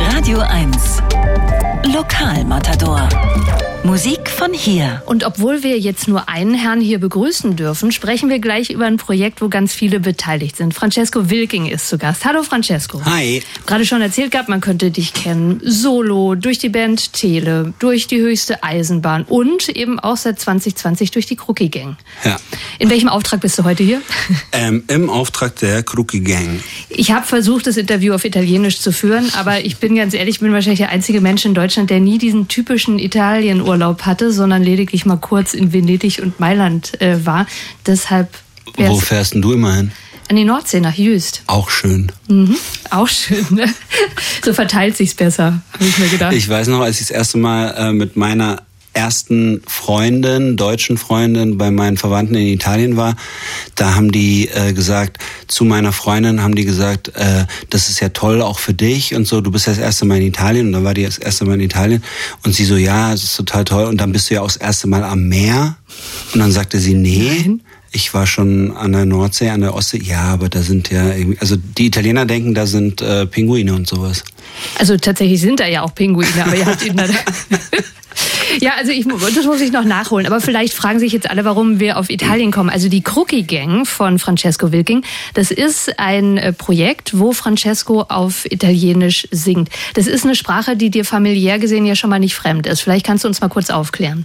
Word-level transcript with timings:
Radio 0.00 0.38
1. 0.40 1.47
Lokalmatador. 1.86 3.08
Musik 3.84 4.28
von 4.28 4.52
hier. 4.52 5.02
Und 5.06 5.24
obwohl 5.24 5.62
wir 5.62 5.78
jetzt 5.78 6.08
nur 6.08 6.28
einen 6.28 6.52
Herrn 6.52 6.80
hier 6.80 6.98
begrüßen 6.98 7.56
dürfen, 7.56 7.92
sprechen 7.92 8.28
wir 8.28 8.38
gleich 8.38 8.70
über 8.70 8.84
ein 8.84 8.96
Projekt, 8.96 9.40
wo 9.40 9.48
ganz 9.48 9.72
viele 9.72 10.00
beteiligt 10.00 10.56
sind. 10.56 10.74
Francesco 10.74 11.30
Wilking 11.30 11.66
ist 11.66 11.88
zu 11.88 11.96
Gast. 11.96 12.24
Hallo 12.24 12.42
Francesco. 12.42 13.02
Hi. 13.04 13.42
Gerade 13.66 13.86
schon 13.86 14.02
erzählt 14.02 14.32
gehabt, 14.32 14.48
man 14.48 14.60
könnte 14.60 14.90
dich 14.90 15.14
kennen. 15.14 15.60
Solo, 15.64 16.34
durch 16.34 16.58
die 16.58 16.68
Band 16.68 17.12
Tele, 17.12 17.72
durch 17.78 18.08
die 18.08 18.18
höchste 18.20 18.62
Eisenbahn 18.62 19.22
und 19.22 19.68
eben 19.70 19.98
auch 20.00 20.16
seit 20.16 20.40
2020 20.40 21.12
durch 21.12 21.26
die 21.26 21.36
Krucki 21.36 21.68
Gang. 21.68 21.96
Ja. 22.24 22.36
In 22.78 22.90
welchem 22.90 23.08
Auftrag 23.08 23.40
bist 23.40 23.58
du 23.58 23.64
heute 23.64 23.82
hier? 23.82 24.02
Ähm, 24.50 24.82
Im 24.88 25.10
Auftrag 25.10 25.56
der 25.56 25.82
Krucki 25.82 26.20
Gang. 26.20 26.62
Ich 26.88 27.12
habe 27.12 27.24
versucht, 27.24 27.66
das 27.66 27.76
Interview 27.76 28.14
auf 28.14 28.24
Italienisch 28.24 28.80
zu 28.80 28.92
führen, 28.92 29.30
aber 29.34 29.60
ich 29.64 29.76
bin 29.76 29.94
ganz 29.94 30.14
ehrlich, 30.14 30.36
ich 30.36 30.40
bin 30.40 30.52
wahrscheinlich 30.52 30.80
der 30.80 30.88
einzige 30.88 31.20
Mensch 31.20 31.44
in 31.44 31.54
Deutschland, 31.54 31.77
der 31.86 32.00
nie 32.00 32.18
diesen 32.18 32.48
typischen 32.48 32.98
Italienurlaub 32.98 34.02
hatte, 34.02 34.32
sondern 34.32 34.62
lediglich 34.62 35.06
mal 35.06 35.16
kurz 35.16 35.54
in 35.54 35.72
Venedig 35.72 36.20
und 36.22 36.40
Mailand 36.40 37.00
äh, 37.00 37.24
war. 37.24 37.46
Deshalb. 37.86 38.28
Wo 38.76 38.98
fährst 38.98 39.34
denn 39.34 39.42
du 39.42 39.52
immer 39.52 39.74
hin? 39.74 39.92
An 40.28 40.36
die 40.36 40.44
Nordsee, 40.44 40.80
nach 40.80 40.94
Jüst. 40.94 41.42
Auch 41.46 41.70
schön. 41.70 42.12
Mhm, 42.28 42.56
auch 42.90 43.08
schön, 43.08 43.46
ne? 43.50 43.66
So 44.44 44.52
verteilt 44.52 44.96
sich's 44.96 45.14
besser, 45.14 45.62
habe 45.72 45.84
ich 45.84 45.98
mir 45.98 46.08
gedacht. 46.08 46.34
Ich 46.34 46.48
weiß 46.48 46.68
noch, 46.68 46.80
als 46.80 47.00
ich 47.00 47.08
das 47.08 47.16
erste 47.16 47.38
Mal 47.38 47.70
äh, 47.70 47.92
mit 47.92 48.16
meiner 48.16 48.62
ersten 48.98 49.62
Freundin, 49.68 50.56
deutschen 50.56 50.98
Freundin 50.98 51.56
bei 51.56 51.70
meinen 51.70 51.96
Verwandten 51.96 52.34
in 52.34 52.48
Italien 52.48 52.96
war, 52.96 53.14
da 53.76 53.94
haben 53.94 54.10
die 54.10 54.48
äh, 54.48 54.72
gesagt, 54.72 55.18
zu 55.46 55.64
meiner 55.64 55.92
Freundin 55.92 56.42
haben 56.42 56.56
die 56.56 56.64
gesagt, 56.64 57.12
äh, 57.14 57.46
das 57.70 57.90
ist 57.90 58.00
ja 58.00 58.08
toll 58.08 58.42
auch 58.42 58.58
für 58.58 58.74
dich 58.74 59.14
und 59.14 59.24
so, 59.24 59.40
du 59.40 59.52
bist 59.52 59.68
ja 59.68 59.72
das 59.72 59.80
erste 59.80 60.04
Mal 60.04 60.16
in 60.16 60.26
Italien 60.26 60.66
und 60.66 60.72
dann 60.72 60.84
war 60.84 60.94
die 60.94 61.04
das 61.04 61.16
erste 61.16 61.44
Mal 61.44 61.54
in 61.54 61.60
Italien 61.60 62.02
und 62.42 62.56
sie 62.56 62.64
so, 62.64 62.74
ja, 62.74 63.12
es 63.12 63.22
ist 63.22 63.36
total 63.36 63.64
toll 63.64 63.84
und 63.84 64.00
dann 64.00 64.10
bist 64.10 64.30
du 64.30 64.34
ja 64.34 64.40
auch 64.40 64.48
das 64.48 64.56
erste 64.56 64.88
Mal 64.88 65.04
am 65.04 65.28
Meer 65.28 65.76
und 66.34 66.40
dann 66.40 66.50
sagte 66.50 66.80
sie, 66.80 66.94
nee. 66.94 67.38
Nein. 67.38 67.60
Ich 67.90 68.12
war 68.12 68.26
schon 68.26 68.76
an 68.76 68.92
der 68.92 69.06
Nordsee, 69.06 69.48
an 69.48 69.62
der 69.62 69.74
Ostsee. 69.74 70.02
Ja, 70.04 70.24
aber 70.24 70.50
da 70.50 70.60
sind 70.60 70.90
ja 70.90 71.10
irgendwie, 71.14 71.38
also 71.38 71.56
die 71.56 71.86
Italiener 71.86 72.26
denken, 72.26 72.52
da 72.52 72.66
sind 72.66 73.00
äh, 73.00 73.24
Pinguine 73.24 73.72
und 73.72 73.88
sowas. 73.88 74.24
Also 74.78 74.98
tatsächlich 74.98 75.40
sind 75.40 75.58
da 75.58 75.66
ja 75.66 75.80
auch 75.80 75.94
Pinguine, 75.94 76.28
aber 76.44 76.54
ihr 76.54 76.66
habt 76.66 76.84
ihn 76.84 76.98
da. 76.98 77.06
Ja, 78.60 78.72
also 78.78 78.92
ich, 78.92 79.06
das 79.06 79.44
muss 79.46 79.60
ich 79.60 79.72
noch 79.72 79.84
nachholen. 79.84 80.26
Aber 80.26 80.40
vielleicht 80.40 80.74
fragen 80.74 80.98
sich 80.98 81.12
jetzt 81.12 81.30
alle, 81.30 81.44
warum 81.44 81.80
wir 81.80 81.98
auf 81.98 82.10
Italien 82.10 82.50
kommen. 82.50 82.70
Also 82.70 82.88
die 82.88 83.02
Crookie 83.02 83.42
Gang 83.42 83.86
von 83.86 84.18
Francesco 84.18 84.72
Wilking, 84.72 85.04
das 85.34 85.50
ist 85.50 85.98
ein 85.98 86.36
äh, 86.36 86.52
Projekt, 86.52 87.18
wo 87.18 87.32
Francesco 87.32 88.02
auf 88.02 88.44
Italienisch 88.50 89.28
singt. 89.30 89.68
Das 89.94 90.06
ist 90.06 90.24
eine 90.24 90.34
Sprache, 90.34 90.76
die 90.76 90.90
dir 90.90 91.04
familiär 91.04 91.58
gesehen 91.58 91.86
ja 91.86 91.94
schon 91.94 92.10
mal 92.10 92.18
nicht 92.18 92.34
fremd 92.34 92.66
ist. 92.66 92.80
Vielleicht 92.80 93.06
kannst 93.06 93.24
du 93.24 93.28
uns 93.28 93.40
mal 93.40 93.48
kurz 93.48 93.70
aufklären. 93.70 94.24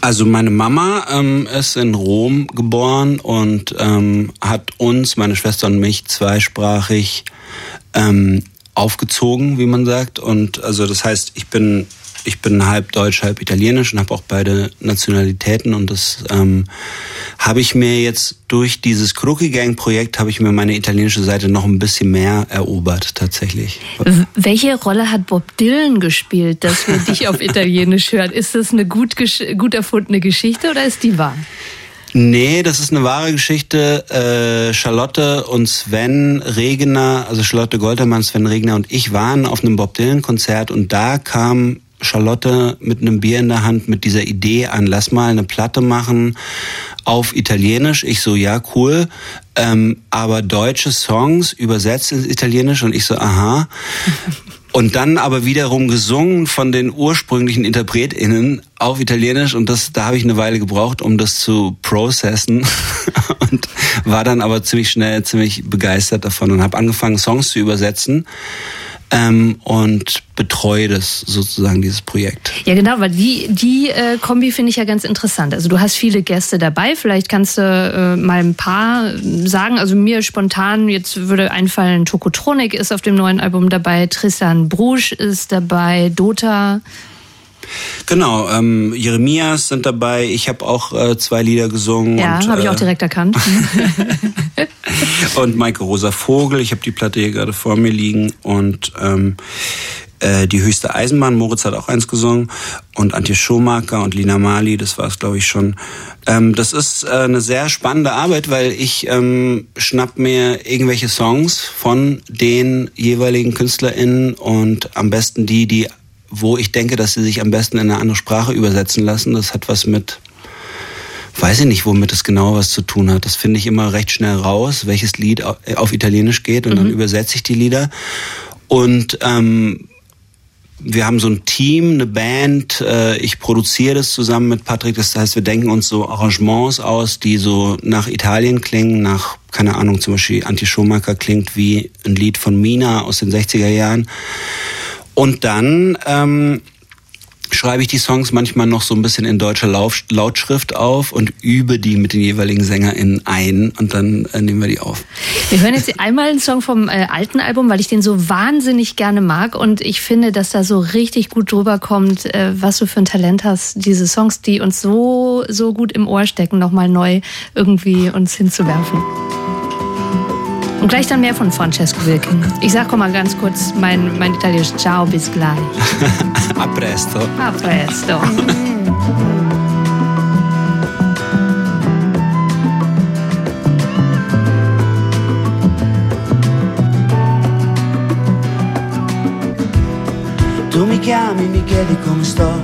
Also 0.00 0.24
meine 0.24 0.50
Mama 0.50 1.06
ähm, 1.10 1.46
ist 1.46 1.76
in 1.76 1.94
Rom 1.94 2.46
geboren 2.48 3.20
und 3.20 3.74
ähm, 3.78 4.32
hat 4.40 4.70
uns, 4.78 5.16
meine 5.16 5.36
Schwester 5.36 5.66
und 5.66 5.78
mich, 5.78 6.06
zweisprachig 6.06 7.24
ähm, 7.94 8.44
aufgezogen, 8.74 9.58
wie 9.58 9.66
man 9.66 9.86
sagt. 9.86 10.18
Und 10.18 10.62
also 10.62 10.86
das 10.86 11.04
heißt, 11.04 11.32
ich 11.34 11.46
bin 11.48 11.86
ich 12.26 12.40
bin 12.40 12.66
halb 12.66 12.92
deutsch, 12.92 13.22
halb 13.22 13.40
italienisch 13.40 13.92
und 13.92 14.00
habe 14.00 14.12
auch 14.12 14.22
beide 14.26 14.70
Nationalitäten 14.80 15.74
und 15.74 15.90
das 15.90 16.24
ähm, 16.30 16.64
habe 17.38 17.60
ich 17.60 17.74
mir 17.74 18.02
jetzt 18.02 18.36
durch 18.48 18.80
dieses 18.80 19.14
Crookie 19.14 19.50
Gang 19.50 19.76
Projekt 19.76 20.18
habe 20.18 20.30
ich 20.30 20.40
mir 20.40 20.52
meine 20.52 20.76
italienische 20.76 21.22
Seite 21.22 21.48
noch 21.48 21.64
ein 21.64 21.78
bisschen 21.78 22.10
mehr 22.10 22.46
erobert 22.48 23.14
tatsächlich. 23.14 23.80
Welche 24.34 24.76
Rolle 24.76 25.10
hat 25.10 25.26
Bob 25.26 25.56
Dylan 25.56 26.00
gespielt, 26.00 26.64
dass 26.64 26.86
wir 26.88 26.98
dich 26.98 27.28
auf 27.28 27.40
Italienisch 27.40 28.12
hören? 28.12 28.30
Ist 28.30 28.54
das 28.54 28.72
eine 28.72 28.86
gut, 28.86 29.14
gut 29.58 29.74
erfundene 29.74 30.20
Geschichte 30.20 30.70
oder 30.70 30.84
ist 30.84 31.02
die 31.02 31.18
wahr? 31.18 31.36
Nee, 32.12 32.62
das 32.62 32.80
ist 32.80 32.92
eine 32.92 33.04
wahre 33.04 33.32
Geschichte. 33.32 34.04
Äh, 34.08 34.72
Charlotte 34.72 35.44
und 35.44 35.68
Sven 35.68 36.40
Regner, 36.40 37.26
also 37.28 37.42
Charlotte 37.42 37.78
Goltermann, 37.78 38.22
Sven 38.22 38.46
Regner 38.46 38.74
und 38.74 38.90
ich 38.90 39.12
waren 39.12 39.44
auf 39.44 39.62
einem 39.62 39.76
Bob 39.76 39.94
Dylan 39.94 40.22
Konzert 40.22 40.70
und 40.70 40.92
da 40.92 41.18
kam 41.18 41.80
Charlotte 42.06 42.76
mit 42.80 43.02
einem 43.02 43.20
Bier 43.20 43.40
in 43.40 43.48
der 43.48 43.62
Hand 43.62 43.88
mit 43.88 44.04
dieser 44.04 44.22
Idee 44.22 44.66
an, 44.66 44.86
lass 44.86 45.12
mal 45.12 45.30
eine 45.30 45.44
Platte 45.44 45.82
machen 45.82 46.36
auf 47.04 47.36
Italienisch. 47.36 48.04
Ich 48.04 48.20
so, 48.20 48.34
ja, 48.34 48.62
cool. 48.74 49.08
Ähm, 49.54 49.98
aber 50.10 50.42
deutsche 50.42 50.92
Songs 50.92 51.52
übersetzt 51.52 52.12
ins 52.12 52.26
Italienisch 52.26 52.82
und 52.82 52.94
ich 52.94 53.04
so, 53.04 53.16
aha. 53.16 53.68
Und 54.72 54.94
dann 54.94 55.16
aber 55.16 55.46
wiederum 55.46 55.88
gesungen 55.88 56.46
von 56.46 56.70
den 56.70 56.92
ursprünglichen 56.92 57.64
InterpretInnen 57.64 58.60
auf 58.78 59.00
Italienisch 59.00 59.54
und 59.54 59.70
das, 59.70 59.90
da 59.90 60.04
habe 60.04 60.18
ich 60.18 60.24
eine 60.24 60.36
Weile 60.36 60.58
gebraucht, 60.58 61.00
um 61.00 61.16
das 61.16 61.38
zu 61.38 61.78
processen 61.80 62.66
und 63.50 63.68
war 64.04 64.22
dann 64.22 64.42
aber 64.42 64.62
ziemlich 64.62 64.90
schnell 64.90 65.22
ziemlich 65.22 65.64
begeistert 65.64 66.26
davon 66.26 66.50
und 66.50 66.62
habe 66.62 66.76
angefangen 66.76 67.16
Songs 67.16 67.48
zu 67.52 67.58
übersetzen 67.58 68.26
ähm, 69.10 69.60
und 69.64 70.22
betreue 70.34 70.88
das 70.88 71.20
sozusagen 71.20 71.80
dieses 71.80 72.02
Projekt. 72.02 72.52
Ja, 72.64 72.74
genau, 72.74 72.98
weil 72.98 73.10
die, 73.10 73.46
die 73.48 73.88
äh, 73.88 74.18
Kombi 74.18 74.50
finde 74.50 74.70
ich 74.70 74.76
ja 74.76 74.84
ganz 74.84 75.04
interessant. 75.04 75.54
Also 75.54 75.68
du 75.68 75.80
hast 75.80 75.94
viele 75.94 76.22
Gäste 76.22 76.58
dabei, 76.58 76.96
vielleicht 76.96 77.28
kannst 77.28 77.58
du 77.58 77.62
äh, 77.62 78.16
mal 78.16 78.40
ein 78.40 78.54
paar 78.54 79.12
sagen. 79.44 79.78
Also 79.78 79.94
mir 79.94 80.22
spontan, 80.22 80.88
jetzt 80.88 81.28
würde 81.28 81.50
einfallen, 81.50 82.04
Tokotronik 82.04 82.74
ist 82.74 82.92
auf 82.92 83.00
dem 83.00 83.14
neuen 83.14 83.40
Album 83.40 83.68
dabei, 83.68 84.06
Tristan 84.06 84.68
Brusch 84.68 85.12
ist 85.12 85.52
dabei, 85.52 86.10
Dota. 86.14 86.80
Genau, 88.06 88.48
ähm, 88.50 88.94
Jeremias 88.94 89.68
sind 89.68 89.86
dabei. 89.86 90.24
Ich 90.24 90.48
habe 90.48 90.64
auch 90.64 90.92
äh, 90.92 91.16
zwei 91.18 91.42
Lieder 91.42 91.68
gesungen. 91.68 92.18
Ja, 92.18 92.46
habe 92.46 92.60
ich 92.60 92.68
auch 92.68 92.74
äh, 92.74 92.78
direkt 92.78 93.02
erkannt. 93.02 93.36
und 95.36 95.56
Maike 95.56 95.84
Rosa 95.84 96.10
Vogel, 96.12 96.60
ich 96.60 96.70
habe 96.70 96.82
die 96.82 96.92
Platte 96.92 97.20
hier 97.20 97.30
gerade 97.30 97.52
vor 97.52 97.76
mir 97.76 97.90
liegen. 97.90 98.32
Und 98.42 98.92
ähm, 99.00 99.36
äh, 100.20 100.46
die 100.46 100.62
höchste 100.62 100.94
Eisenbahn, 100.94 101.34
Moritz 101.34 101.64
hat 101.64 101.74
auch 101.74 101.88
eins 101.88 102.08
gesungen. 102.08 102.50
Und 102.94 103.14
Antje 103.14 103.34
Schumacher 103.34 104.02
und 104.02 104.14
Lina 104.14 104.38
Mali, 104.38 104.76
das 104.76 104.96
war 104.98 105.06
es, 105.06 105.18
glaube 105.18 105.38
ich, 105.38 105.46
schon. 105.46 105.76
Ähm, 106.26 106.54
das 106.54 106.72
ist 106.72 107.04
äh, 107.04 107.08
eine 107.08 107.40
sehr 107.40 107.68
spannende 107.68 108.12
Arbeit, 108.12 108.48
weil 108.48 108.72
ich 108.72 109.06
ähm, 109.08 109.68
schnapp 109.76 110.18
mir 110.18 110.66
irgendwelche 110.66 111.08
Songs 111.08 111.60
von 111.60 112.22
den 112.28 112.90
jeweiligen 112.94 113.52
KünstlerInnen 113.52 114.34
und 114.34 114.96
am 114.96 115.10
besten 115.10 115.44
die, 115.44 115.66
die 115.66 115.88
wo 116.30 116.56
ich 116.56 116.72
denke, 116.72 116.96
dass 116.96 117.14
sie 117.14 117.22
sich 117.22 117.40
am 117.40 117.50
besten 117.50 117.78
in 117.78 117.90
eine 117.90 118.00
andere 118.00 118.16
Sprache 118.16 118.52
übersetzen 118.52 119.04
lassen. 119.04 119.34
Das 119.34 119.54
hat 119.54 119.68
was 119.68 119.86
mit, 119.86 120.20
weiß 121.38 121.60
ich 121.60 121.66
nicht, 121.66 121.86
womit 121.86 122.12
es 122.12 122.24
genau 122.24 122.54
was 122.54 122.70
zu 122.70 122.82
tun 122.82 123.10
hat. 123.10 123.24
Das 123.24 123.36
finde 123.36 123.58
ich 123.58 123.66
immer 123.66 123.92
recht 123.92 124.10
schnell 124.10 124.36
raus, 124.36 124.86
welches 124.86 125.18
Lied 125.18 125.42
auf 125.42 125.92
Italienisch 125.92 126.42
geht 126.42 126.66
und 126.66 126.72
mhm. 126.72 126.76
dann 126.76 126.90
übersetze 126.90 127.36
ich 127.36 127.42
die 127.42 127.54
Lieder. 127.54 127.90
Und 128.68 129.18
ähm, 129.22 129.88
wir 130.78 131.06
haben 131.06 131.18
so 131.18 131.28
ein 131.28 131.44
Team, 131.44 131.92
eine 131.92 132.06
Band. 132.06 132.80
Äh, 132.80 133.16
ich 133.18 133.38
produziere 133.38 133.94
das 133.94 134.12
zusammen 134.12 134.48
mit 134.48 134.64
Patrick. 134.64 134.96
Das 134.96 135.16
heißt, 135.16 135.34
wir 135.34 135.42
denken 135.42 135.70
uns 135.70 135.88
so 135.88 136.08
Arrangements 136.08 136.80
aus, 136.80 137.18
die 137.18 137.38
so 137.38 137.76
nach 137.82 138.08
Italien 138.08 138.60
klingen, 138.60 139.00
nach, 139.00 139.38
keine 139.52 139.76
Ahnung, 139.76 140.00
zum 140.00 140.14
Beispiel 140.14 140.44
Anti 140.44 140.66
Schumacher 140.66 141.14
klingt 141.14 141.56
wie 141.56 141.90
ein 142.04 142.14
Lied 142.14 142.36
von 142.36 142.60
Mina 142.60 143.02
aus 143.02 143.18
den 143.18 143.32
60er 143.32 143.68
Jahren. 143.68 144.08
Und 145.16 145.44
dann 145.44 145.96
ähm, 146.06 146.60
schreibe 147.50 147.82
ich 147.82 147.88
die 147.88 147.98
Songs 147.98 148.32
manchmal 148.32 148.66
noch 148.66 148.82
so 148.82 148.94
ein 148.94 149.02
bisschen 149.02 149.24
in 149.24 149.38
deutscher 149.38 149.66
Lautschrift 149.66 150.76
auf 150.76 151.10
und 151.10 151.32
übe 151.42 151.78
die 151.78 151.96
mit 151.96 152.12
den 152.12 152.20
jeweiligen 152.20 152.62
SängerInnen 152.62 153.22
ein 153.24 153.72
und 153.78 153.94
dann 153.94 154.26
äh, 154.32 154.42
nehmen 154.42 154.60
wir 154.60 154.68
die 154.68 154.78
auf. 154.78 155.04
Wir 155.50 155.60
hören 155.60 155.74
jetzt 155.74 155.98
einmal 155.98 156.28
einen 156.28 156.38
Song 156.38 156.60
vom 156.60 156.88
äh, 156.88 157.06
alten 157.10 157.40
Album, 157.40 157.70
weil 157.70 157.80
ich 157.80 157.88
den 157.88 158.02
so 158.02 158.28
wahnsinnig 158.28 158.96
gerne 158.96 159.22
mag 159.22 159.54
und 159.54 159.80
ich 159.80 160.02
finde, 160.02 160.32
dass 160.32 160.50
da 160.50 160.64
so 160.64 160.78
richtig 160.78 161.30
gut 161.30 161.50
drüber 161.50 161.78
kommt, 161.78 162.26
äh, 162.34 162.52
was 162.60 162.78
du 162.78 162.86
für 162.86 163.00
ein 163.00 163.06
Talent 163.06 163.42
hast, 163.42 163.84
diese 163.86 164.06
Songs, 164.06 164.42
die 164.42 164.60
uns 164.60 164.82
so, 164.82 165.44
so 165.48 165.72
gut 165.72 165.92
im 165.92 166.08
Ohr 166.08 166.26
stecken, 166.26 166.58
nochmal 166.58 166.90
neu 166.90 167.20
irgendwie 167.54 168.10
uns 168.10 168.34
hinzuwerfen. 168.34 169.02
Und 170.86 170.90
gleich 170.90 171.08
dann 171.08 171.20
mehr 171.20 171.34
von 171.34 171.50
Francesco 171.50 172.06
Wilken. 172.06 172.44
Ich 172.60 172.70
sage 172.70 172.96
mal 172.96 173.10
ganz 173.10 173.36
kurz 173.36 173.74
mein, 173.74 174.16
mein 174.20 174.34
Italienisch 174.34 174.72
Ciao, 174.76 175.04
bis 175.04 175.28
gleich. 175.32 175.58
A 176.60 176.68
presto. 176.68 177.18
A 177.40 177.50
presto. 177.50 178.20
Tu 190.70 190.86
mi 190.86 191.00
chiami, 191.00 191.48
mi 191.48 191.64
chiedi 191.64 191.96
come 192.04 192.22
sto, 192.22 192.60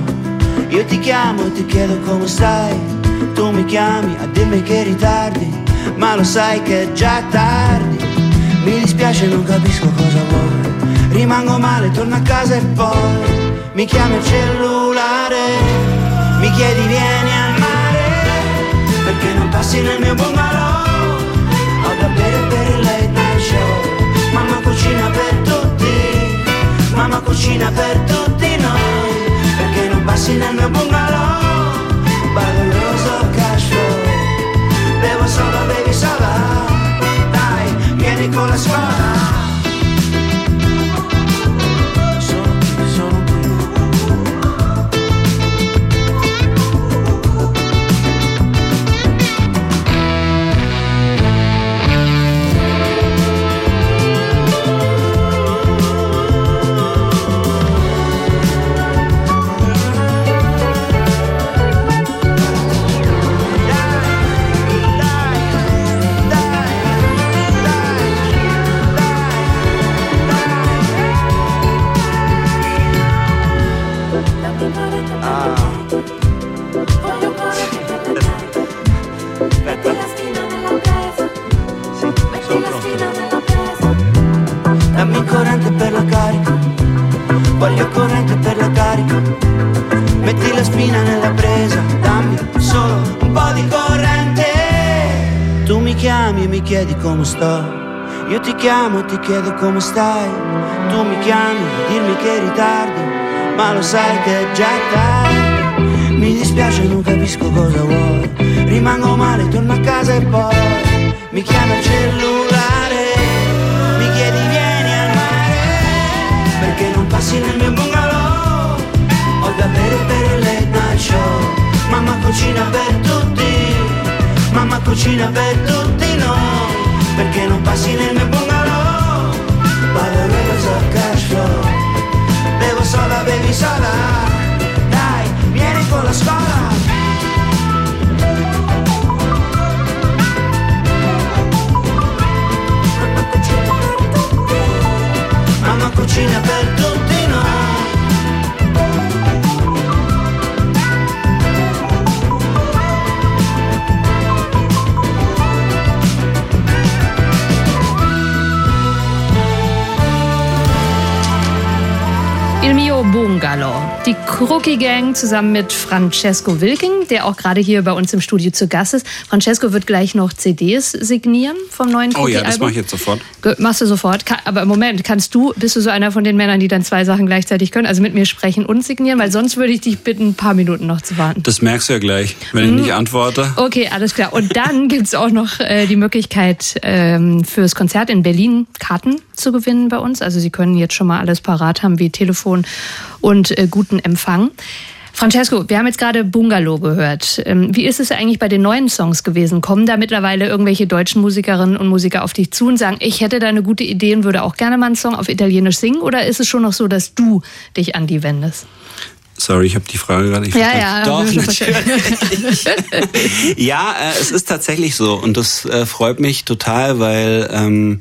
io 0.69 0.85
ti 0.85 0.97
chiamo 0.99 1.47
e 1.47 1.51
ti 1.51 1.65
chiedo 1.65 1.99
come 2.05 2.27
stai, 2.27 2.79
tu 3.33 3.51
mi 3.51 3.65
chiami 3.65 4.15
a 4.21 4.27
dirmi 4.27 4.63
che 4.63 4.83
ritardi, 4.83 5.51
ma 5.97 6.15
lo 6.15 6.23
sai 6.23 6.61
che 6.61 6.83
è 6.83 6.91
già 6.93 7.21
tardi 7.29 7.92
mi 8.63 8.79
dispiace, 8.79 9.27
non 9.27 9.43
capisco 9.43 9.87
cosa 9.95 10.19
vuoi. 10.29 11.11
rimango 11.11 11.57
male, 11.59 11.91
torno 11.91 12.15
a 12.15 12.21
casa 12.21 12.55
e 12.55 12.59
poi 12.59 13.51
mi 13.73 13.85
chiami 13.85 14.15
il 14.15 14.23
cellulare, 14.23 15.45
mi 16.39 16.51
chiedi 16.51 16.87
vieni 16.87 17.31
al 17.31 17.59
mare, 17.59 18.03
perché 19.03 19.33
non 19.33 19.49
passi 19.49 19.81
nel 19.81 19.99
mio 19.99 20.15
bungalow, 20.15 21.17
ho 21.83 21.93
da 21.99 22.07
bere 22.07 22.39
per 22.47 22.67
il 22.69 22.83
late 22.83 23.07
night 23.07 23.39
show, 23.39 24.33
mamma 24.33 24.59
cucina 24.63 25.09
per 25.09 25.35
tutti, 25.43 26.93
mamma 26.93 27.19
cucina 27.19 27.69
per 27.71 27.97
tutti 27.99 28.55
noi, 28.57 29.31
perché 29.57 29.87
non 29.89 30.03
passi 30.03 30.37
nel 30.37 30.53
mio 30.55 30.69
bungalow, 30.69 31.41
balloso 32.33 33.29
cash 33.35 33.63
flow, 33.63 34.99
bevo 35.01 35.27
solo, 35.27 35.57
bevi 35.67 35.93
sola, 35.93 36.72
corrente 88.03 88.35
per 88.35 88.57
la 88.57 88.71
carica. 88.71 89.21
Metti 90.19 90.53
la 90.53 90.63
spina 90.63 91.01
nella 91.03 91.31
presa, 91.31 91.81
dammi 92.01 92.37
solo 92.57 92.95
un 93.21 93.31
po' 93.31 93.51
di 93.53 93.65
corrente. 93.67 94.45
Tu 95.65 95.79
mi 95.79 95.95
chiami 95.95 96.43
e 96.43 96.47
mi 96.47 96.61
chiedi 96.61 96.95
come 96.97 97.23
sto. 97.23 97.81
Io 98.27 98.39
ti 98.39 98.53
chiamo 98.55 98.99
e 98.99 99.05
ti 99.05 99.19
chiedo 99.19 99.53
come 99.53 99.79
stai. 99.79 100.29
Tu 100.89 101.01
mi 101.03 101.17
chiami 101.19 101.59
a 101.59 101.89
dirmi 101.89 102.15
che 102.17 102.39
ritardi, 102.39 103.01
ma 103.55 103.73
lo 103.73 103.81
sai 103.81 104.21
che 104.23 104.41
è 104.41 104.51
già 104.53 104.73
tardi. 104.91 106.15
Mi 106.17 106.33
dispiace, 106.33 106.83
non 106.83 107.01
capisco 107.01 107.49
cosa 107.51 107.81
vuoi. 107.81 108.29
Rimango 108.65 109.15
male, 109.15 109.47
torno 109.47 109.73
a 109.73 109.79
casa 109.79 110.13
e 110.13 110.21
poi 110.21 110.55
mi 111.29 111.41
chiama 111.41 111.77
il 111.77 111.83
cellulare. 111.83 112.52
Bungalow. 163.11 163.73
Die 164.05 164.15
Crookie 164.25 164.77
Gang 164.77 165.13
zusammen 165.15 165.51
mit 165.51 165.73
Francesco 165.73 166.61
Wilking, 166.61 167.07
der 167.09 167.25
auch 167.25 167.35
gerade 167.35 167.59
hier 167.59 167.81
bei 167.81 167.91
uns 167.91 168.13
im 168.13 168.21
Studio 168.21 168.51
zu 168.51 168.67
Gast 168.69 168.93
ist. 168.93 169.05
Francesco 169.27 169.73
wird 169.73 169.85
gleich 169.85 170.15
noch 170.15 170.31
CDs 170.31 170.91
signieren 170.91 171.57
vom 171.69 171.89
neuen 171.89 172.11
Oh 172.15 172.27
ja, 172.27 172.39
Crookie-Album. 172.41 172.45
das 172.49 172.59
mache 172.59 172.71
ich 172.71 172.77
jetzt 172.77 172.91
sofort. 172.91 173.19
Machst 173.57 173.81
du 173.81 173.85
sofort. 173.87 174.23
Aber 174.45 174.61
im 174.61 174.69
Moment, 174.69 175.03
kannst 175.03 175.35
du, 175.35 175.53
bist 175.57 175.75
du 175.75 175.81
so 175.81 175.89
einer 175.89 176.13
von 176.13 176.23
den 176.23 176.37
Männern, 176.37 176.61
die 176.61 176.69
dann 176.69 176.81
zwei 176.83 177.03
Sachen 177.03 177.25
gleichzeitig 177.25 177.71
können? 177.71 177.87
Also 177.87 178.01
mit 178.01 178.13
mir 178.13 178.25
sprechen 178.25 178.65
und 178.65 178.85
signieren? 178.85 179.19
Weil 179.19 179.31
sonst 179.31 179.57
würde 179.57 179.73
ich 179.73 179.81
dich 179.81 179.99
bitten, 179.99 180.29
ein 180.29 180.33
paar 180.35 180.53
Minuten 180.53 180.87
noch 180.87 181.01
zu 181.01 181.17
warten. 181.17 181.43
Das 181.43 181.61
merkst 181.61 181.89
du 181.89 181.93
ja 181.93 181.99
gleich, 181.99 182.37
wenn 182.53 182.65
ich 182.65 182.71
nicht 182.83 182.93
antworte. 182.93 183.51
Okay, 183.57 183.89
alles 183.91 184.15
klar. 184.15 184.31
Und 184.31 184.55
dann 184.55 184.87
gibt's 184.87 185.13
auch 185.13 185.29
noch 185.29 185.59
äh, 185.59 185.87
die 185.87 185.97
Möglichkeit, 185.97 186.75
ähm, 186.83 187.43
fürs 187.43 187.75
Konzert 187.75 188.09
in 188.09 188.23
Berlin 188.23 188.65
Karten 188.79 189.17
zu 189.33 189.51
gewinnen 189.51 189.89
bei 189.89 189.97
uns. 189.97 190.21
Also 190.21 190.39
Sie 190.39 190.51
können 190.51 190.77
jetzt 190.77 190.93
schon 190.93 191.07
mal 191.07 191.19
alles 191.19 191.41
parat 191.41 191.83
haben, 191.83 191.99
wie 191.99 192.09
Telefon 192.09 192.65
und 193.21 193.57
äh, 193.57 193.67
guten 193.69 193.99
Empfang. 193.99 194.51
Francesco, 195.15 195.69
wir 195.69 195.77
haben 195.77 195.85
jetzt 195.85 195.99
gerade 195.99 196.23
Bungalow 196.23 196.79
gehört. 196.79 197.39
Ähm, 197.45 197.75
wie 197.75 197.85
ist 197.85 197.99
es 197.99 198.11
eigentlich 198.11 198.39
bei 198.39 198.47
den 198.47 198.63
neuen 198.63 198.89
Songs 198.89 199.23
gewesen? 199.23 199.61
Kommen 199.61 199.85
da 199.85 199.95
mittlerweile 199.95 200.47
irgendwelche 200.47 200.87
deutschen 200.87 201.21
Musikerinnen 201.21 201.77
und 201.77 201.87
Musiker 201.87 202.23
auf 202.23 202.33
dich 202.33 202.49
zu 202.51 202.67
und 202.67 202.77
sagen, 202.77 202.97
ich 202.99 203.21
hätte 203.21 203.37
da 203.37 203.47
eine 203.47 203.61
gute 203.61 203.83
Idee 203.83 204.15
und 204.15 204.23
würde 204.23 204.41
auch 204.41 204.55
gerne 204.55 204.75
mal 204.77 204.87
einen 204.87 204.95
Song 204.95 205.13
auf 205.13 205.29
Italienisch 205.29 205.77
singen? 205.77 206.01
Oder 206.01 206.25
ist 206.25 206.39
es 206.39 206.47
schon 206.47 206.63
noch 206.63 206.73
so, 206.73 206.87
dass 206.87 207.13
du 207.13 207.43
dich 207.77 207.95
an 207.95 208.07
die 208.07 208.23
wendest? 208.23 208.65
Sorry, 209.37 209.67
ich 209.67 209.75
habe 209.75 209.85
die 209.91 209.97
Frage 209.97 210.29
gerade 210.29 210.45
nicht 210.45 210.55
Ja, 210.55 210.65
verstanden. 210.65 210.89
ja, 210.89 211.05
Doch, 211.05 211.25
ich 211.25 211.57
schon 211.57 211.67
natürlich. 211.71 212.65
ja, 213.57 213.95
äh, 213.99 214.19
es 214.19 214.31
ist 214.31 214.47
tatsächlich 214.47 214.95
so 214.95 215.13
und 215.15 215.37
das 215.37 215.65
äh, 215.65 215.85
freut 215.85 216.19
mich 216.19 216.45
total, 216.45 216.99
weil 216.99 217.49
ähm, 217.51 217.99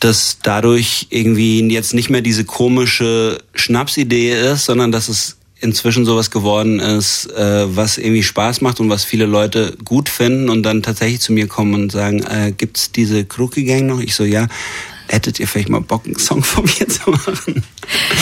das 0.00 0.38
dadurch 0.42 1.06
irgendwie 1.10 1.60
jetzt 1.70 1.94
nicht 1.94 2.10
mehr 2.10 2.22
diese 2.22 2.44
komische 2.44 3.38
Schnapsidee 3.54 4.32
ist, 4.32 4.64
sondern 4.64 4.92
dass 4.92 5.08
es 5.08 5.36
inzwischen 5.60 6.06
sowas 6.06 6.30
geworden 6.30 6.80
ist, 6.80 7.26
äh, 7.32 7.76
was 7.76 7.98
irgendwie 7.98 8.22
Spaß 8.22 8.62
macht 8.62 8.80
und 8.80 8.88
was 8.88 9.04
viele 9.04 9.26
Leute 9.26 9.76
gut 9.84 10.08
finden 10.08 10.48
und 10.48 10.62
dann 10.62 10.82
tatsächlich 10.82 11.20
zu 11.20 11.34
mir 11.34 11.46
kommen 11.46 11.74
und 11.74 11.92
sagen, 11.92 12.22
äh, 12.22 12.52
gibt's 12.56 12.92
diese 12.92 13.26
Crookie 13.26 13.64
Gang 13.64 13.86
noch? 13.86 14.00
Ich 14.00 14.14
so, 14.14 14.24
ja, 14.24 14.48
hättet 15.10 15.40
ihr 15.40 15.46
vielleicht 15.46 15.68
mal 15.68 15.80
Bock, 15.80 16.06
einen 16.06 16.18
Song 16.18 16.42
von 16.42 16.64
mir 16.64 16.88
zu 16.88 17.10
machen? 17.10 17.62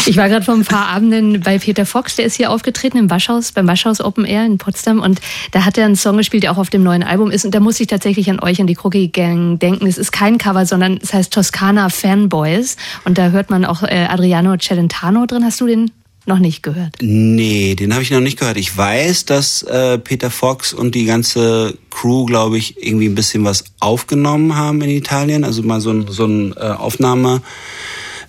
Ich 0.07 0.17
war 0.17 0.29
gerade 0.29 0.45
vor 0.45 0.55
ein 0.55 0.65
paar 0.65 0.89
Abenden 0.89 1.41
bei 1.41 1.59
Peter 1.59 1.87
Fox, 1.87 2.17
der 2.17 2.25
ist 2.25 2.37
hier 2.37 2.51
aufgetreten 2.51 2.99
im 2.99 3.11
Waschhaus, 3.11 3.53
beim 3.53 3.67
Waschhaus 3.67 4.01
Open 4.01 4.25
Air 4.25 4.47
in 4.47 4.59
Potsdam 4.59 5.01
und 5.01 5.21
da 5.51 5.65
hat 5.65 5.79
er 5.79 5.85
einen 5.85 5.97
Song 5.97 6.17
gespielt, 6.17 6.43
der 6.43 6.53
auch 6.53 6.59
auf 6.59 6.71
dem 6.71 6.83
neuen 6.83 7.03
Album 7.03 7.31
ist 7.31 7.45
und 7.45 7.55
da 7.55 7.61
muss 7.61 7.79
ich 7.81 7.87
tatsächlich 7.87 8.31
an 8.31 8.41
euch, 8.41 8.61
an 8.61 8.67
die 8.67 8.75
Crookie 8.75 9.09
Gang 9.13 9.61
denken. 9.61 9.87
Es 9.87 9.99
ist 9.99 10.13
kein 10.13 10.39
Cover, 10.39 10.67
sondern 10.67 10.99
es 11.03 11.13
heißt 11.13 11.33
Toskana 11.33 11.89
Fanboys 11.91 12.77
und 13.05 13.19
da 13.19 13.31
hört 13.31 13.51
man 13.51 13.65
auch 13.65 13.83
äh, 13.83 14.07
Adriano 14.09 14.57
Celentano 14.57 15.27
drin. 15.27 15.45
Hast 15.45 15.61
du 15.61 15.67
den 15.67 15.91
noch 16.29 16.39
nicht 16.39 16.63
gehört? 16.63 16.95
Nee, 17.01 17.75
den 17.75 17.93
habe 17.93 18.03
ich 18.03 18.11
noch 18.11 18.21
nicht 18.21 18.39
gehört. 18.39 18.57
Ich 18.57 18.77
weiß, 18.77 19.25
dass 19.25 19.63
äh, 19.63 19.99
Peter 19.99 20.31
Fox 20.31 20.73
und 20.73 20.95
die 20.95 21.05
ganze 21.05 21.77
Crew, 21.91 22.27
glaube 22.27 22.59
ich, 22.59 22.83
irgendwie 22.83 23.09
ein 23.09 23.15
bisschen 23.15 23.45
was 23.45 23.65
aufgenommen 23.81 24.55
haben 24.55 24.81
in 24.83 24.91
Italien. 24.91 25.45
Also 25.45 25.63
mal 25.63 25.81
so 25.81 25.91
ein, 25.91 26.07
so 26.09 26.27
ein 26.27 26.53
äh, 26.57 26.61
Aufnahme. 26.61 27.43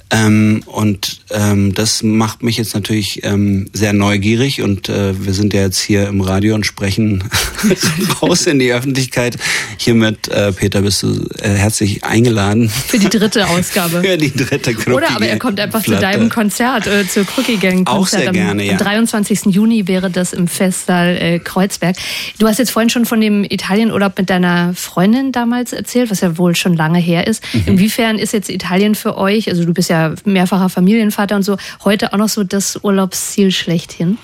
Ähm, 0.09 0.63
und 0.65 1.18
ähm, 1.31 1.73
das 1.73 2.01
macht 2.03 2.43
mich 2.43 2.57
jetzt 2.57 2.73
natürlich 2.73 3.23
ähm, 3.23 3.69
sehr 3.73 3.93
neugierig 3.93 4.61
und 4.61 4.89
äh, 4.89 5.13
wir 5.23 5.33
sind 5.33 5.53
ja 5.53 5.61
jetzt 5.61 5.79
hier 5.79 6.07
im 6.07 6.21
Radio 6.21 6.55
und 6.55 6.65
sprechen 6.65 7.23
raus 8.21 8.47
in 8.47 8.59
die 8.59 8.73
Öffentlichkeit. 8.73 9.37
Hiermit, 9.77 10.27
äh, 10.29 10.51
Peter, 10.51 10.81
bist 10.81 11.03
du 11.03 11.27
äh, 11.41 11.49
herzlich 11.49 12.03
eingeladen 12.03 12.69
Für 12.69 12.97
die 12.97 13.09
dritte 13.09 13.47
Ausgabe. 13.47 14.01
für 14.03 14.17
die 14.17 14.33
dritte 14.33 14.73
Gruppe. 14.73 14.93
Oder 14.95 15.11
aber 15.11 15.27
er 15.27 15.37
kommt 15.37 15.59
einfach 15.59 15.83
zu 15.83 15.91
deinem 15.91 16.29
Konzert, 16.29 16.87
äh, 16.87 17.07
zur 17.07 17.25
Crookie 17.25 17.57
Gang 17.57 17.85
Konzert. 17.85 17.87
Auch 17.87 18.07
sehr 18.07 18.29
am, 18.29 18.33
gerne, 18.33 18.65
ja. 18.65 18.71
Am 18.73 18.77
23. 18.79 19.45
Juni 19.45 19.87
wäre 19.87 20.09
das 20.09 20.33
im 20.33 20.47
Festsaal 20.47 21.15
äh, 21.15 21.39
Kreuzberg. 21.39 21.95
Du 22.39 22.47
hast 22.47 22.57
jetzt 22.57 22.71
vorhin 22.71 22.89
schon 22.89 23.05
von 23.05 23.21
dem 23.21 23.43
Italienurlaub 23.43 24.17
mit 24.17 24.29
deiner 24.29 24.73
Freundin 24.73 25.31
damals 25.31 25.73
erzählt, 25.73 26.09
was 26.09 26.21
ja 26.21 26.37
wohl 26.37 26.55
schon 26.55 26.75
lange 26.75 26.99
her 26.99 27.27
ist. 27.27 27.43
Mhm. 27.53 27.63
Inwiefern 27.67 28.17
ist 28.17 28.33
jetzt 28.33 28.49
Italien 28.49 28.95
für 28.95 29.17
euch, 29.17 29.47
also 29.47 29.63
du 29.63 29.73
bist 29.73 29.89
ja 29.89 30.13
mehrfacher 30.25 30.69
Familienvater 30.69 31.18
und 31.35 31.43
so, 31.43 31.57
heute 31.83 32.13
auch 32.13 32.17
noch 32.17 32.29
so 32.29 32.43
das 32.43 32.79
Urlaubsziel 32.83 33.51
schlechthin? 33.51 34.17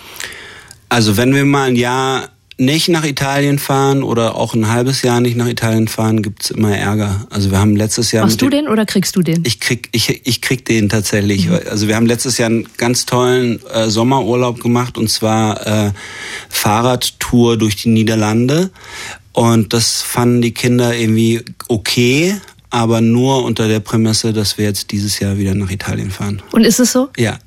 Also 0.89 1.17
wenn 1.17 1.33
wir 1.33 1.45
mal 1.45 1.69
ein 1.69 1.75
Jahr 1.75 2.29
nicht 2.57 2.87
nach 2.87 3.03
Italien 3.03 3.59
fahren 3.59 4.01
oder 4.01 4.35
auch 4.35 4.53
ein 4.53 4.69
halbes 4.69 5.01
Jahr 5.01 5.19
nicht 5.19 5.35
nach 5.35 5.47
Italien 5.47 5.87
fahren, 5.87 6.21
gibt's 6.21 6.51
immer 6.51 6.75
Ärger. 6.75 7.27
Also 7.29 7.51
wir 7.51 7.59
haben 7.59 7.75
letztes 7.75 8.11
Jahr. 8.13 8.23
Machst 8.23 8.41
du 8.41 8.49
den 8.49 8.67
oder 8.67 8.85
kriegst 8.85 9.15
du 9.15 9.21
den? 9.21 9.43
Ich 9.45 9.59
krieg, 9.59 9.89
ich, 9.91 10.25
ich 10.25 10.41
krieg 10.41 10.63
den 10.63 10.87
tatsächlich. 10.87 11.47
Mhm. 11.47 11.59
Also 11.69 11.87
wir 11.87 11.95
haben 11.95 12.05
letztes 12.05 12.37
Jahr 12.37 12.49
einen 12.49 12.67
ganz 12.77 13.05
tollen 13.05 13.59
äh, 13.67 13.89
Sommerurlaub 13.89 14.61
gemacht 14.61 14.97
und 14.97 15.09
zwar 15.09 15.67
äh, 15.67 15.91
Fahrradtour 16.49 17.57
durch 17.57 17.75
die 17.75 17.89
Niederlande. 17.89 18.71
Und 19.33 19.73
das 19.73 20.01
fanden 20.01 20.41
die 20.41 20.53
Kinder 20.53 20.95
irgendwie 20.95 21.43
okay, 21.67 22.39
aber 22.75 22.99
nur 22.99 23.45
unter 23.45 23.69
der 23.69 23.79
Prämisse, 23.79 24.33
dass 24.33 24.57
wir 24.57 24.65
jetzt 24.65 24.91
dieses 24.91 25.19
Jahr 25.19 25.37
wieder 25.37 25.55
nach 25.55 25.71
Italien 25.71 26.11
fahren. 26.11 26.41
Und 26.51 26.65
ist 26.65 26.81
es 26.81 26.91
so? 26.91 27.07
Ja. 27.15 27.39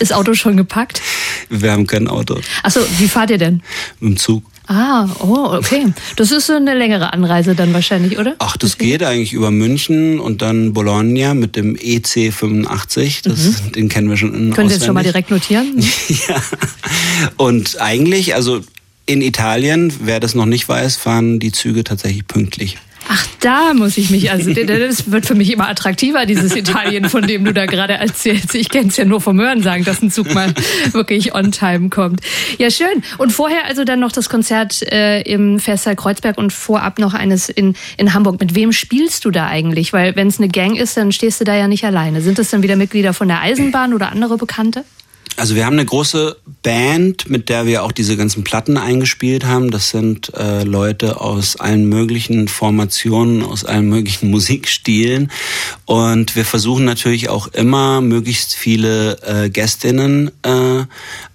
Ist 0.00 0.14
Auto 0.14 0.32
schon 0.32 0.56
gepackt? 0.56 1.02
Wir 1.50 1.72
haben 1.72 1.86
kein 1.86 2.08
Auto. 2.08 2.40
Achso, 2.62 2.80
wie 2.98 3.06
fahrt 3.06 3.28
ihr 3.28 3.36
denn? 3.36 3.62
Im 4.00 4.16
Zug. 4.16 4.42
Ah, 4.68 5.06
oh, 5.18 5.58
okay. 5.58 5.92
Das 6.16 6.30
ist 6.30 6.46
so 6.46 6.54
eine 6.54 6.74
längere 6.74 7.12
Anreise 7.12 7.54
dann 7.54 7.74
wahrscheinlich, 7.74 8.18
oder? 8.18 8.34
Ach, 8.38 8.56
das 8.56 8.76
okay. 8.76 8.92
geht 8.92 9.02
eigentlich 9.02 9.34
über 9.34 9.50
München 9.50 10.18
und 10.18 10.40
dann 10.40 10.72
Bologna 10.72 11.34
mit 11.34 11.54
dem 11.54 11.76
EC 11.76 12.32
85. 12.32 13.20
Das, 13.22 13.64
mhm. 13.64 13.72
Den 13.72 13.88
kennen 13.90 14.08
wir 14.08 14.16
schon 14.16 14.34
in 14.34 14.54
Können 14.54 14.70
Sie 14.70 14.76
jetzt 14.76 14.86
schon 14.86 14.94
mal 14.94 15.04
direkt 15.04 15.30
notieren? 15.30 15.78
ja. 16.28 16.42
Und 17.36 17.78
eigentlich, 17.78 18.34
also 18.34 18.62
in 19.04 19.20
Italien, 19.20 19.92
wer 20.02 20.18
das 20.18 20.34
noch 20.34 20.46
nicht 20.46 20.66
weiß, 20.66 20.96
fahren 20.96 21.40
die 21.40 21.52
Züge 21.52 21.84
tatsächlich 21.84 22.26
pünktlich. 22.26 22.78
Ach, 23.14 23.26
da 23.40 23.74
muss 23.74 23.98
ich 23.98 24.08
mich, 24.08 24.30
also 24.30 24.54
das 24.54 25.10
wird 25.10 25.26
für 25.26 25.34
mich 25.34 25.52
immer 25.52 25.68
attraktiver, 25.68 26.24
dieses 26.24 26.56
Italien, 26.56 27.10
von 27.10 27.26
dem 27.26 27.44
du 27.44 27.52
da 27.52 27.66
gerade 27.66 27.92
erzählst. 27.92 28.54
Ich 28.54 28.70
kenne 28.70 28.88
es 28.88 28.96
ja 28.96 29.04
nur 29.04 29.20
vom 29.20 29.38
Hören 29.38 29.62
sagen, 29.62 29.84
dass 29.84 30.00
ein 30.00 30.10
Zug 30.10 30.32
mal 30.32 30.54
wirklich 30.92 31.34
on 31.34 31.52
time 31.52 31.90
kommt. 31.90 32.22
Ja, 32.56 32.70
schön. 32.70 33.02
Und 33.18 33.30
vorher 33.30 33.66
also 33.66 33.84
dann 33.84 34.00
noch 34.00 34.12
das 34.12 34.30
Konzert 34.30 34.80
äh, 34.90 35.20
im 35.30 35.58
Festsaal 35.58 35.94
Kreuzberg 35.94 36.38
und 36.38 36.54
vorab 36.54 36.98
noch 36.98 37.12
eines 37.12 37.50
in, 37.50 37.74
in 37.98 38.14
Hamburg. 38.14 38.40
Mit 38.40 38.54
wem 38.54 38.72
spielst 38.72 39.26
du 39.26 39.30
da 39.30 39.46
eigentlich? 39.46 39.92
Weil 39.92 40.16
wenn 40.16 40.28
es 40.28 40.38
eine 40.38 40.48
Gang 40.48 40.78
ist, 40.78 40.96
dann 40.96 41.12
stehst 41.12 41.38
du 41.38 41.44
da 41.44 41.54
ja 41.54 41.68
nicht 41.68 41.84
alleine. 41.84 42.22
Sind 42.22 42.38
das 42.38 42.48
dann 42.48 42.62
wieder 42.62 42.76
Mitglieder 42.76 43.12
von 43.12 43.28
der 43.28 43.42
Eisenbahn 43.42 43.92
oder 43.92 44.10
andere 44.10 44.38
Bekannte? 44.38 44.86
Also 45.36 45.54
wir 45.54 45.64
haben 45.64 45.74
eine 45.74 45.86
große 45.86 46.36
Band, 46.62 47.30
mit 47.30 47.48
der 47.48 47.64
wir 47.66 47.84
auch 47.84 47.92
diese 47.92 48.18
ganzen 48.18 48.44
Platten 48.44 48.76
eingespielt 48.76 49.46
haben. 49.46 49.70
Das 49.70 49.88
sind 49.88 50.32
äh, 50.34 50.62
Leute 50.62 51.20
aus 51.20 51.56
allen 51.56 51.88
möglichen 51.88 52.48
Formationen, 52.48 53.42
aus 53.42 53.64
allen 53.64 53.88
möglichen 53.88 54.30
Musikstilen. 54.30 55.30
Und 55.86 56.36
wir 56.36 56.44
versuchen 56.44 56.84
natürlich 56.84 57.30
auch 57.30 57.46
immer, 57.48 58.02
möglichst 58.02 58.54
viele 58.54 59.18
äh, 59.22 59.48
Gästinnen 59.48 60.30
äh, 60.42 60.84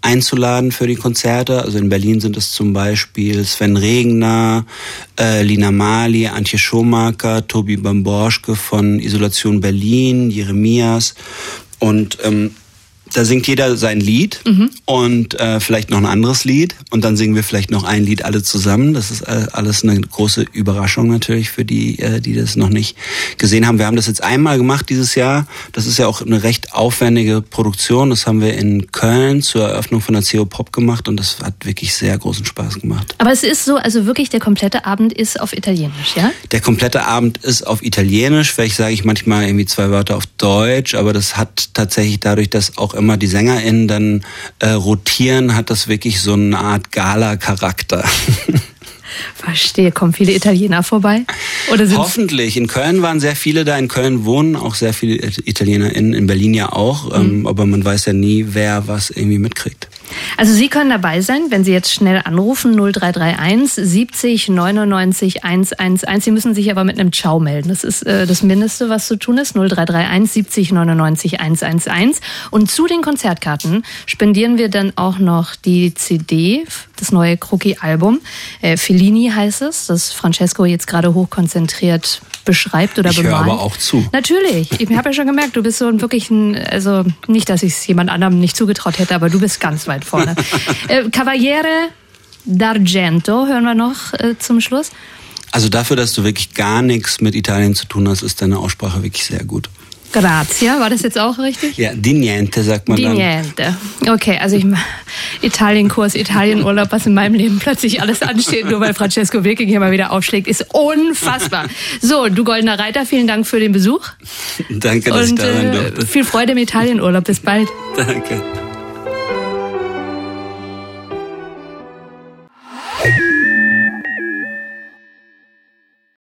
einzuladen 0.01 0.71
für 0.71 0.85
die 0.85 0.95
Konzerte. 0.95 1.63
Also 1.63 1.79
in 1.79 1.89
Berlin 1.89 2.21
sind 2.21 2.37
es 2.37 2.51
zum 2.51 2.73
Beispiel 2.73 3.43
Sven 3.45 3.77
Regner, 3.77 4.65
äh, 5.19 5.41
Lina 5.41 5.71
Mali, 5.71 6.27
Antje 6.27 6.59
Schomaker, 6.59 7.47
Tobi 7.47 7.77
Bamborschke 7.77 8.55
von 8.55 8.99
Isolation 8.99 9.59
Berlin, 9.59 10.29
Jeremias. 10.29 11.15
Und 11.79 12.19
ähm, 12.23 12.51
da 13.13 13.25
singt 13.25 13.47
jeder 13.47 13.77
sein 13.77 13.99
Lied 13.99 14.41
mhm. 14.45 14.69
und 14.85 15.39
äh, 15.39 15.59
vielleicht 15.59 15.89
noch 15.89 15.97
ein 15.97 16.05
anderes 16.05 16.45
Lied 16.45 16.75
und 16.91 17.03
dann 17.03 17.17
singen 17.17 17.35
wir 17.35 17.43
vielleicht 17.43 17.71
noch 17.71 17.83
ein 17.83 18.03
Lied 18.03 18.23
alle 18.25 18.43
zusammen. 18.43 18.93
Das 18.93 19.11
ist 19.11 19.27
alles 19.27 19.83
eine 19.83 19.99
große 19.99 20.45
Überraschung 20.53 21.09
natürlich 21.09 21.49
für 21.49 21.65
die, 21.65 21.99
äh, 21.99 22.19
die 22.19 22.33
das 22.33 22.55
noch 22.55 22.69
nicht 22.69 22.97
gesehen 23.37 23.67
haben. 23.67 23.79
Wir 23.79 23.85
haben 23.85 23.95
das 23.95 24.07
jetzt 24.07 24.23
einmal 24.23 24.57
gemacht 24.57 24.89
dieses 24.89 25.15
Jahr. 25.15 25.47
Das 25.73 25.85
ist 25.85 25.97
ja 25.97 26.07
auch 26.07 26.21
eine 26.21 26.43
recht 26.43 26.73
aufwendige 26.73 27.41
Produktion. 27.41 28.09
Das 28.09 28.27
haben 28.27 28.41
wir 28.41 28.55
in 28.55 28.91
Köln 28.91 29.41
zur 29.41 29.67
Eröffnung 29.67 30.01
von 30.01 30.13
der 30.13 30.23
CO 30.23 30.45
Pop 30.45 30.71
gemacht 30.73 31.07
und 31.07 31.17
das 31.17 31.39
hat 31.41 31.65
wirklich 31.65 31.95
sehr 31.95 32.17
großen 32.17 32.45
Spaß 32.45 32.79
gemacht. 32.81 33.15
Aber 33.17 33.31
es 33.31 33.43
ist 33.43 33.65
so, 33.65 33.75
also 33.75 34.05
wirklich 34.05 34.29
der 34.29 34.39
komplette 34.39 34.85
Abend 34.85 35.13
ist 35.13 35.39
auf 35.39 35.53
Italienisch, 35.55 36.15
ja? 36.15 36.31
Der 36.51 36.61
komplette 36.61 37.05
Abend 37.05 37.37
ist 37.39 37.65
auf 37.65 37.83
Italienisch. 37.83 38.51
Vielleicht 38.51 38.75
sage 38.75 38.93
ich 38.93 39.05
manchmal 39.05 39.45
irgendwie 39.45 39.65
zwei 39.65 39.89
Wörter 39.89 40.17
auf 40.17 40.25
Deutsch, 40.37 40.95
aber 40.95 41.13
das 41.13 41.37
hat 41.37 41.69
tatsächlich 41.73 42.19
dadurch, 42.19 42.49
dass 42.49 42.77
auch 42.77 42.93
immer 42.93 43.06
die 43.15 43.27
SängerInnen 43.27 43.87
dann 43.87 44.25
äh, 44.59 44.71
rotieren, 44.71 45.55
hat 45.55 45.69
das 45.69 45.87
wirklich 45.87 46.19
so 46.21 46.33
eine 46.33 46.57
Art 46.57 46.91
Gala-Charakter. 46.91 48.03
Verstehe. 49.35 49.91
Kommen 49.91 50.13
viele 50.13 50.33
Italiener 50.33 50.83
vorbei? 50.83 51.25
Oder 51.71 51.89
Hoffentlich. 51.97 52.57
In 52.57 52.67
Köln 52.67 53.01
waren 53.01 53.19
sehr 53.19 53.35
viele 53.35 53.65
da. 53.65 53.77
In 53.77 53.87
Köln 53.87 54.25
wohnen 54.25 54.55
auch 54.55 54.75
sehr 54.75 54.93
viele 54.93 55.15
ItalienerInnen. 55.45 56.13
In 56.13 56.27
Berlin 56.27 56.53
ja 56.53 56.71
auch. 56.71 57.09
Mhm. 57.09 57.15
Ähm, 57.15 57.47
aber 57.47 57.65
man 57.65 57.83
weiß 57.83 58.05
ja 58.05 58.13
nie, 58.13 58.47
wer 58.49 58.87
was 58.87 59.09
irgendwie 59.09 59.39
mitkriegt. 59.39 59.87
Also 60.37 60.53
Sie 60.53 60.69
können 60.69 60.89
dabei 60.89 61.21
sein, 61.21 61.47
wenn 61.49 61.63
Sie 61.63 61.71
jetzt 61.71 61.93
schnell 61.93 62.21
anrufen 62.23 62.75
0331 62.75 63.73
70 63.73 64.49
99 64.49 65.43
111. 65.43 66.23
Sie 66.23 66.31
müssen 66.31 66.55
sich 66.55 66.71
aber 66.71 66.83
mit 66.83 66.99
einem 66.99 67.11
Ciao 67.11 67.39
melden. 67.39 67.69
Das 67.69 67.83
ist 67.83 68.03
äh, 68.03 68.25
das 68.25 68.43
Mindeste, 68.43 68.89
was 68.89 69.07
zu 69.07 69.17
tun 69.17 69.37
ist. 69.37 69.55
0331 69.55 70.31
70 70.31 70.71
99 70.71 71.39
111. 71.39 72.19
Und 72.51 72.71
zu 72.71 72.87
den 72.87 73.01
Konzertkarten 73.01 73.83
spendieren 74.05 74.57
wir 74.57 74.69
dann 74.69 74.93
auch 74.95 75.19
noch 75.19 75.55
die 75.55 75.93
CD, 75.93 76.65
das 76.97 77.11
neue 77.11 77.37
Kroki-Album. 77.37 78.19
Äh, 78.61 78.77
Fellini 78.77 79.31
heißt 79.33 79.61
es, 79.61 79.87
das 79.87 80.11
Francesco 80.11 80.65
jetzt 80.65 80.87
gerade 80.87 81.13
hochkonzentriert 81.13 82.21
beschreibt 82.45 82.97
oder 82.97 83.11
ich 83.11 83.17
bemalt. 83.17 83.33
Ich 83.33 83.45
höre 83.45 83.53
aber 83.53 83.61
auch 83.61 83.77
zu. 83.77 84.05
Natürlich. 84.11 84.79
Ich 84.79 84.89
habe 84.95 85.09
ja 85.09 85.13
schon 85.13 85.27
gemerkt, 85.27 85.55
du 85.55 85.63
bist 85.63 85.77
so 85.79 85.87
ein 85.87 86.01
wirklich 86.01 86.29
ein, 86.29 86.55
also 86.55 87.03
nicht, 87.27 87.49
dass 87.49 87.63
ich 87.63 87.73
es 87.73 87.87
jemand 87.87 88.09
anderem 88.09 88.39
nicht 88.39 88.55
zugetraut 88.55 88.99
hätte, 88.99 89.15
aber 89.15 89.29
du 89.29 89.39
bist 89.39 89.59
ganz 89.59 89.87
weit 89.87 90.05
vorne. 90.05 90.35
äh, 90.87 91.09
Cavaliere 91.09 91.89
d'Argento 92.47 93.47
hören 93.47 93.63
wir 93.63 93.75
noch 93.75 94.13
äh, 94.13 94.37
zum 94.39 94.61
Schluss. 94.61 94.91
Also 95.51 95.69
dafür, 95.69 95.95
dass 95.95 96.13
du 96.13 96.23
wirklich 96.23 96.53
gar 96.53 96.81
nichts 96.81 97.21
mit 97.21 97.35
Italien 97.35 97.75
zu 97.75 97.85
tun 97.85 98.07
hast, 98.07 98.21
ist 98.21 98.41
deine 98.41 98.59
Aussprache 98.59 99.03
wirklich 99.03 99.25
sehr 99.25 99.43
gut. 99.43 99.69
Grazia, 100.11 100.79
war 100.79 100.89
das 100.89 101.01
jetzt 101.01 101.19
auch 101.19 101.37
richtig? 101.37 101.77
Ja, 101.77 101.91
di 101.93 102.13
niente 102.13 102.63
sagt 102.63 102.87
man 102.87 102.97
di 102.97 103.03
dann. 103.03 103.15
Di 103.15 103.23
niente. 103.23 103.77
Okay, 104.07 104.37
also 104.41 104.55
ich 104.55 104.65
Italienkurs, 105.41 106.15
Italienurlaub, 106.15 106.91
was 106.91 107.05
in 107.05 107.13
meinem 107.13 107.35
Leben 107.35 107.59
plötzlich 107.59 108.01
alles 108.01 108.21
ansteht, 108.21 108.69
nur 108.69 108.79
weil 108.79 108.93
Francesco 108.93 109.43
Wilking 109.43 109.67
hier 109.67 109.79
mal 109.79 109.91
wieder 109.91 110.11
aufschlägt, 110.11 110.47
ist 110.47 110.65
unfassbar. 110.73 111.65
So, 112.01 112.29
du 112.29 112.43
goldener 112.43 112.79
Reiter, 112.79 113.05
vielen 113.05 113.27
Dank 113.27 113.45
für 113.47 113.59
den 113.59 113.71
Besuch. 113.71 114.07
Danke, 114.69 115.11
dass 115.11 115.29
Und, 115.29 115.39
ich 115.39 115.45
da 115.45 115.53
sein 115.53 115.71
durfte. 115.71 116.01
Äh, 116.01 116.05
viel 116.05 116.23
Freude 116.23 116.53
im 116.53 116.57
Italienurlaub. 116.57 117.23
Bis 117.23 117.39
bald. 117.39 117.67
Danke. 117.95 118.41